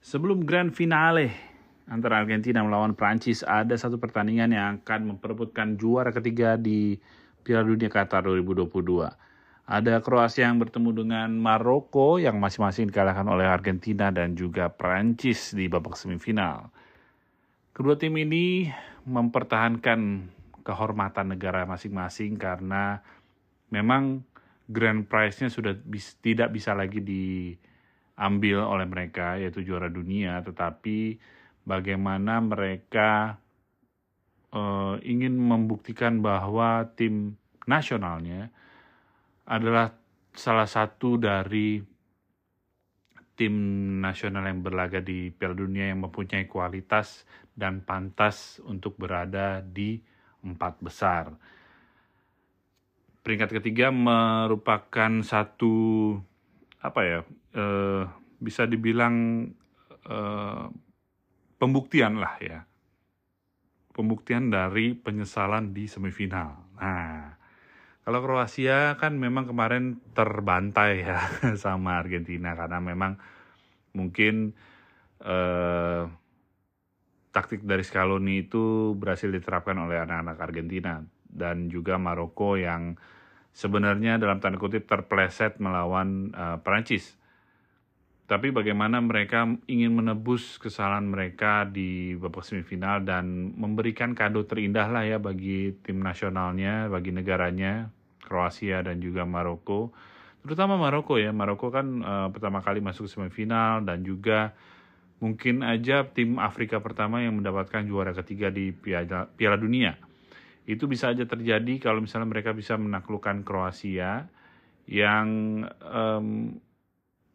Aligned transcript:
Sebelum 0.00 0.48
grand 0.48 0.72
finale 0.72 1.28
antara 1.84 2.24
Argentina 2.24 2.64
melawan 2.64 2.96
Prancis, 2.96 3.44
ada 3.44 3.76
satu 3.76 4.00
pertandingan 4.00 4.48
yang 4.48 4.66
akan 4.80 5.12
memperebutkan 5.16 5.76
juara 5.76 6.08
ketiga 6.08 6.56
di 6.56 6.96
Piala 7.44 7.68
Dunia 7.68 7.92
Qatar 7.92 8.24
2022. 8.24 8.72
Ada 9.70 10.00
Kroasia 10.00 10.48
yang 10.48 10.56
bertemu 10.56 11.04
dengan 11.04 11.28
Maroko 11.36 12.16
yang 12.16 12.40
masing-masing 12.40 12.88
dikalahkan 12.88 13.28
oleh 13.28 13.44
Argentina 13.44 14.08
dan 14.08 14.32
juga 14.34 14.72
Prancis 14.72 15.52
di 15.52 15.68
babak 15.68 16.00
semifinal. 16.00 16.72
Kedua 17.76 17.94
tim 18.00 18.16
ini 18.16 18.72
mempertahankan 19.04 20.00
kehormatan 20.64 21.36
negara 21.36 21.68
masing-masing 21.68 22.40
karena 22.40 23.04
memang 23.68 24.24
grand 24.64 25.04
prize-nya 25.04 25.52
sudah 25.52 25.76
tidak 26.24 26.50
bisa 26.56 26.72
lagi 26.72 27.04
diambil 28.20 28.68
oleh 28.68 28.84
mereka 28.84 29.40
yaitu 29.40 29.64
juara 29.64 29.88
dunia 29.88 30.44
tetapi 30.44 31.16
bagaimana 31.64 32.36
mereka 32.44 33.40
uh, 34.52 35.00
ingin 35.00 35.40
membuktikan 35.40 36.20
bahwa 36.20 36.84
tim 37.00 37.40
nasionalnya 37.64 38.52
adalah 39.48 39.96
salah 40.36 40.68
satu 40.68 41.16
dari 41.16 41.80
tim 43.40 43.56
nasional 44.04 44.44
yang 44.44 44.60
berlaga 44.60 45.00
di 45.00 45.32
Piala 45.32 45.56
Dunia 45.56 45.88
yang 45.88 46.04
mempunyai 46.04 46.44
kualitas 46.44 47.24
dan 47.56 47.80
pantas 47.80 48.60
untuk 48.68 49.00
berada 49.00 49.64
di 49.64 49.96
empat 50.44 50.76
besar. 50.84 51.32
Peringkat 53.24 53.64
ketiga 53.64 53.88
merupakan 53.88 55.24
satu 55.24 55.72
apa 56.80 57.00
ya 57.04 57.20
eh, 57.56 58.04
bisa 58.40 58.64
dibilang 58.64 59.46
eh, 60.08 60.66
pembuktian 61.60 62.16
lah 62.16 62.34
ya, 62.40 62.64
pembuktian 63.92 64.48
dari 64.48 64.96
penyesalan 64.96 65.76
di 65.76 65.84
semifinal. 65.84 66.56
Nah, 66.80 67.36
kalau 68.00 68.24
Kroasia 68.24 68.96
kan 68.96 69.20
memang 69.20 69.44
kemarin 69.44 70.00
terbantai 70.16 71.04
ya 71.04 71.20
sama 71.64 72.00
Argentina 72.00 72.56
karena 72.56 72.80
memang 72.80 73.20
mungkin 73.92 74.56
eh, 75.20 76.04
taktik 77.30 77.62
dari 77.62 77.84
Scaloni 77.86 78.48
itu 78.48 78.96
berhasil 78.98 79.30
diterapkan 79.30 79.78
oleh 79.78 80.02
anak-anak 80.02 80.38
Argentina 80.40 80.98
dan 81.30 81.70
juga 81.70 81.94
Maroko 81.94 82.58
yang 82.58 82.98
sebenarnya 83.52 84.16
dalam 84.16 84.38
tanda 84.38 84.58
kutip 84.58 84.86
terpleset 84.86 85.58
melawan 85.58 86.30
uh, 86.32 86.58
Perancis. 86.62 87.18
Tapi 88.30 88.54
bagaimana 88.54 89.02
mereka 89.02 89.42
ingin 89.66 89.90
menebus 89.90 90.54
kesalahan 90.62 91.02
mereka 91.02 91.66
di 91.66 92.14
babak 92.14 92.46
semifinal 92.46 93.02
dan 93.02 93.50
memberikan 93.58 94.14
kado 94.14 94.46
terindah 94.46 94.86
lah 94.86 95.02
ya 95.02 95.18
bagi 95.18 95.74
tim 95.82 95.98
nasionalnya, 95.98 96.86
bagi 96.86 97.10
negaranya, 97.10 97.90
Kroasia 98.22 98.86
dan 98.86 99.02
juga 99.02 99.26
Maroko. 99.26 99.90
Terutama 100.46 100.78
Maroko 100.78 101.18
ya, 101.18 101.34
Maroko 101.34 101.74
kan 101.74 101.86
uh, 102.06 102.28
pertama 102.30 102.62
kali 102.62 102.78
masuk 102.78 103.10
semifinal 103.10 103.82
dan 103.82 104.06
juga 104.06 104.54
mungkin 105.18 105.66
aja 105.66 106.06
tim 106.06 106.38
Afrika 106.38 106.78
pertama 106.78 107.20
yang 107.26 107.42
mendapatkan 107.42 107.82
juara 107.82 108.14
ketiga 108.14 108.48
di 108.48 108.70
Piala, 108.70 109.26
Piala 109.26 109.58
Dunia. 109.58 109.98
Itu 110.68 110.86
bisa 110.86 111.12
aja 111.12 111.24
terjadi 111.24 111.80
kalau 111.80 112.04
misalnya 112.04 112.28
mereka 112.28 112.52
bisa 112.52 112.76
menaklukkan 112.76 113.42
Kroasia 113.42 114.28
yang 114.90 115.62
um, 115.80 116.58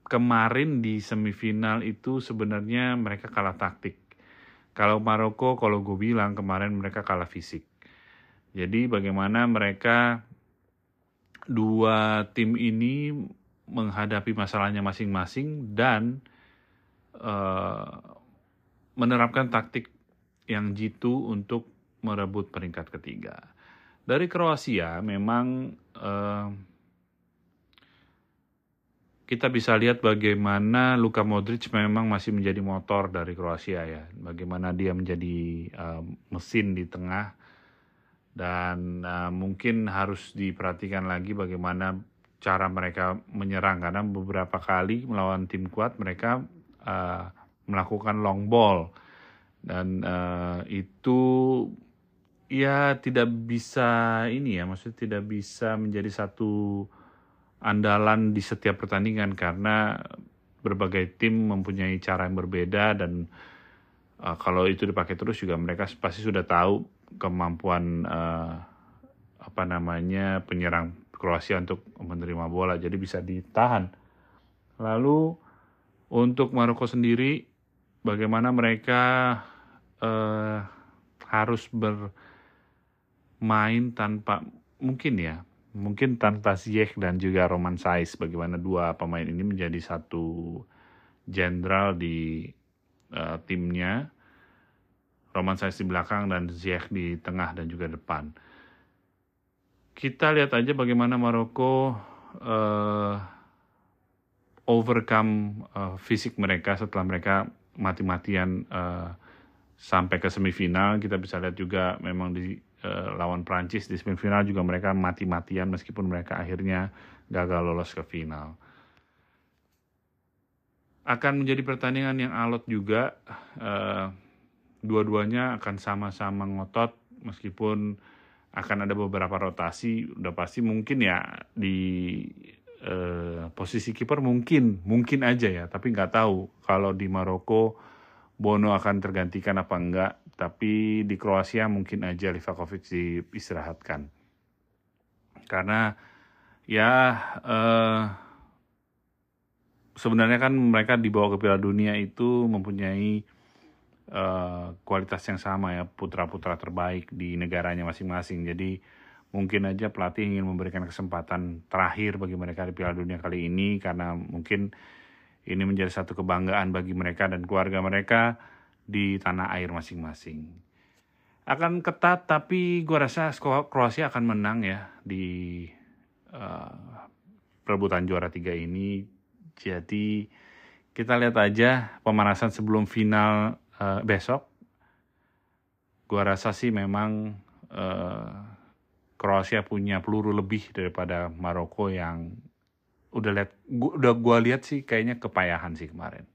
kemarin 0.06 0.86
di 0.86 1.02
semifinal 1.02 1.82
itu 1.82 2.22
sebenarnya 2.22 2.94
mereka 2.94 3.32
kalah 3.34 3.58
taktik. 3.58 3.98
Kalau 4.76 5.00
Maroko, 5.00 5.56
kalau 5.56 5.82
gue 5.82 5.98
bilang 5.98 6.36
kemarin 6.36 6.76
mereka 6.76 7.02
kalah 7.02 7.28
fisik. 7.28 7.64
Jadi 8.56 8.88
bagaimana 8.88 9.48
mereka 9.48 10.24
dua 11.48 12.28
tim 12.32 12.56
ini 12.56 13.12
menghadapi 13.66 14.32
masalahnya 14.32 14.86
masing-masing 14.86 15.74
dan 15.74 16.22
uh, 17.18 18.00
menerapkan 18.96 19.50
taktik 19.50 19.90
yang 20.46 20.78
jitu 20.78 21.12
untuk 21.28 21.75
merebut 22.06 22.54
peringkat 22.54 22.94
ketiga. 22.94 23.42
Dari 24.06 24.30
Kroasia 24.30 25.02
memang 25.02 25.74
uh, 25.98 26.48
kita 29.26 29.50
bisa 29.50 29.74
lihat 29.74 30.06
bagaimana 30.06 30.94
Luka 30.94 31.26
Modric 31.26 31.74
memang 31.74 32.06
masih 32.06 32.30
menjadi 32.30 32.62
motor 32.62 33.10
dari 33.10 33.34
Kroasia 33.34 33.82
ya. 33.90 34.06
Bagaimana 34.14 34.70
dia 34.70 34.94
menjadi 34.94 35.66
uh, 35.74 36.06
mesin 36.30 36.78
di 36.78 36.86
tengah 36.86 37.34
dan 38.38 39.02
uh, 39.02 39.32
mungkin 39.34 39.90
harus 39.90 40.36
diperhatikan 40.38 41.10
lagi 41.10 41.34
bagaimana 41.34 41.98
cara 42.38 42.70
mereka 42.70 43.18
menyerang 43.34 43.82
karena 43.82 44.06
beberapa 44.06 44.62
kali 44.62 45.08
melawan 45.10 45.50
tim 45.50 45.66
kuat 45.72 45.98
mereka 45.98 46.46
uh, 46.86 47.26
melakukan 47.66 48.22
long 48.22 48.46
ball 48.46 48.94
dan 49.66 50.06
uh, 50.06 50.62
itu 50.70 51.18
ya 52.46 52.98
tidak 53.02 53.26
bisa 53.50 54.24
ini 54.30 54.62
ya 54.62 54.70
maksudnya 54.70 54.98
tidak 54.98 55.24
bisa 55.26 55.74
menjadi 55.78 56.10
satu 56.14 56.86
andalan 57.66 58.38
di 58.38 58.42
setiap 58.44 58.86
pertandingan 58.86 59.34
karena 59.34 59.98
berbagai 60.62 61.18
tim 61.18 61.50
mempunyai 61.50 61.98
cara 62.02 62.30
yang 62.30 62.38
berbeda 62.38 62.98
dan 62.98 63.26
uh, 64.22 64.38
kalau 64.38 64.70
itu 64.70 64.86
dipakai 64.86 65.18
terus 65.18 65.42
juga 65.42 65.58
mereka 65.58 65.90
pasti 65.98 66.22
sudah 66.22 66.46
tahu 66.46 66.86
kemampuan 67.18 68.06
uh, 68.06 68.54
apa 69.42 69.62
namanya 69.66 70.42
penyerang 70.46 71.06
Kroasia 71.16 71.58
untuk 71.58 71.82
menerima 71.96 72.46
bola 72.52 72.76
jadi 72.76 72.94
bisa 73.00 73.24
ditahan. 73.24 73.88
Lalu 74.78 75.32
untuk 76.12 76.52
Maroko 76.52 76.86
sendiri 76.86 77.48
bagaimana 78.04 78.52
mereka 78.52 79.02
uh, 80.04 80.60
harus 81.32 81.72
bermain 83.46 83.94
tanpa 83.94 84.42
mungkin 84.82 85.22
ya 85.22 85.46
mungkin 85.78 86.18
tanpa 86.18 86.58
Ziyech 86.58 86.98
dan 86.98 87.22
juga 87.22 87.46
Roman 87.46 87.78
Saiz 87.78 88.18
bagaimana 88.18 88.58
dua 88.58 88.98
pemain 88.98 89.22
ini 89.22 89.46
menjadi 89.46 89.78
satu 89.78 90.58
jenderal 91.30 91.94
di 91.94 92.50
uh, 93.14 93.38
timnya 93.46 94.10
Roman 95.30 95.62
Sainz 95.62 95.78
di 95.78 95.86
belakang 95.86 96.26
dan 96.26 96.50
Ziyech 96.50 96.90
di 96.90 97.22
tengah 97.22 97.54
dan 97.54 97.70
juga 97.70 97.86
depan. 97.86 98.34
Kita 99.94 100.34
lihat 100.34 100.58
aja 100.58 100.74
bagaimana 100.74 101.22
Maroko 101.22 101.94
uh, 102.42 103.16
overcome 104.66 105.62
uh, 105.70 106.02
fisik 106.02 106.42
mereka 106.42 106.82
setelah 106.82 107.06
mereka 107.06 107.46
mati-matian 107.78 108.66
uh, 108.74 109.14
sampai 109.78 110.18
ke 110.18 110.34
semifinal. 110.34 110.98
Kita 110.98 111.22
bisa 111.22 111.38
lihat 111.38 111.54
juga 111.54 112.02
memang 112.02 112.34
di 112.34 112.58
lawan 113.16 113.48
Prancis 113.48 113.90
di 113.90 113.98
semifinal 113.98 114.46
juga 114.46 114.62
mereka 114.62 114.94
mati-matian 114.94 115.72
meskipun 115.72 116.06
mereka 116.06 116.38
akhirnya 116.40 116.94
gagal 117.30 117.62
lolos 117.66 117.92
ke 117.92 118.04
final. 118.06 118.58
Akan 121.06 121.42
menjadi 121.42 121.62
pertandingan 121.62 122.18
yang 122.18 122.34
alot 122.34 122.66
juga. 122.66 123.14
Uh, 123.58 124.10
dua-duanya 124.86 125.58
akan 125.58 125.82
sama-sama 125.82 126.46
ngotot 126.46 126.94
meskipun 127.26 127.98
akan 128.56 128.78
ada 128.88 128.94
beberapa 128.96 129.36
rotasi 129.36 130.16
udah 130.16 130.32
pasti 130.32 130.64
mungkin 130.64 131.04
ya 131.04 131.20
di 131.52 132.22
eh, 132.86 133.52
posisi 133.52 133.92
kiper 133.92 134.24
mungkin 134.24 134.86
mungkin 134.88 135.26
aja 135.28 135.50
ya 135.52 135.66
tapi 135.68 135.92
nggak 135.92 136.16
tahu 136.16 136.48
kalau 136.64 136.96
di 136.96 137.10
Maroko 137.12 137.76
Bono 138.36 138.72
akan 138.78 138.96
tergantikan 139.04 139.60
apa 139.60 139.76
enggak 139.76 140.12
tapi 140.36 141.04
di 141.08 141.16
Kroasia 141.16 141.68
mungkin 141.72 142.04
aja 142.04 142.32
Livakovic 142.32 142.84
diistirahatkan 142.88 144.12
karena 145.48 145.96
ya 146.68 146.92
eh, 147.44 148.04
sebenarnya 149.96 150.38
kan 150.38 150.54
mereka 150.54 151.00
dibawa 151.00 151.34
ke 151.36 151.38
Piala 151.42 151.60
Dunia 151.60 151.96
itu 151.96 152.46
mempunyai 152.52 153.24
uh, 154.12 154.76
kualitas 154.84 155.24
yang 155.32 155.40
sama 155.40 155.80
ya 155.80 155.84
putra-putra 155.88 156.60
terbaik 156.60 157.10
di 157.10 157.40
negaranya 157.40 157.88
masing-masing. 157.88 158.44
Jadi 158.44 158.78
mungkin 159.32 159.68
aja 159.68 159.92
pelatih 159.92 160.28
ingin 160.28 160.46
memberikan 160.48 160.84
kesempatan 160.84 161.66
terakhir 161.72 162.20
bagi 162.20 162.36
mereka 162.36 162.68
di 162.68 162.76
Piala 162.76 162.96
Dunia 162.96 163.18
kali 163.20 163.48
ini 163.48 163.80
karena 163.80 164.14
mungkin 164.16 164.76
ini 165.48 165.64
menjadi 165.64 165.92
satu 165.92 166.18
kebanggaan 166.18 166.76
bagi 166.76 166.92
mereka 166.92 167.32
dan 167.32 167.48
keluarga 167.48 167.80
mereka 167.80 168.22
di 168.86 169.18
tanah 169.18 169.52
air 169.58 169.74
masing-masing. 169.74 170.46
Akan 171.46 171.82
ketat 171.82 172.26
tapi 172.26 172.82
gue 172.82 172.98
rasa 172.98 173.30
Kroasia 173.70 174.10
akan 174.10 174.24
menang 174.26 174.66
ya 174.66 174.90
di 175.06 175.66
uh, 176.34 176.74
perebutan 177.66 178.06
juara 178.06 178.30
tiga 178.30 178.54
ini. 178.54 179.06
Jadi 179.58 180.30
kita 180.96 181.20
lihat 181.20 181.36
aja 181.36 182.00
pemanasan 182.06 182.54
sebelum 182.54 182.88
final 182.88 183.60
uh, 183.82 184.00
besok. 184.06 184.48
Gua 186.06 186.22
rasa 186.22 186.54
sih 186.54 186.70
memang 186.70 187.36
uh, 187.74 188.32
Kroasia 189.18 189.66
punya 189.66 190.00
peluru 190.00 190.32
lebih 190.32 190.70
daripada 190.72 191.28
Maroko 191.28 191.90
yang 191.90 192.32
udah 193.10 193.32
lihat 193.34 193.52
udah 193.74 194.14
gua 194.16 194.38
lihat 194.40 194.64
sih 194.64 194.86
kayaknya 194.86 195.18
kepayahan 195.18 195.74
sih 195.74 195.90
kemarin. 195.90 196.30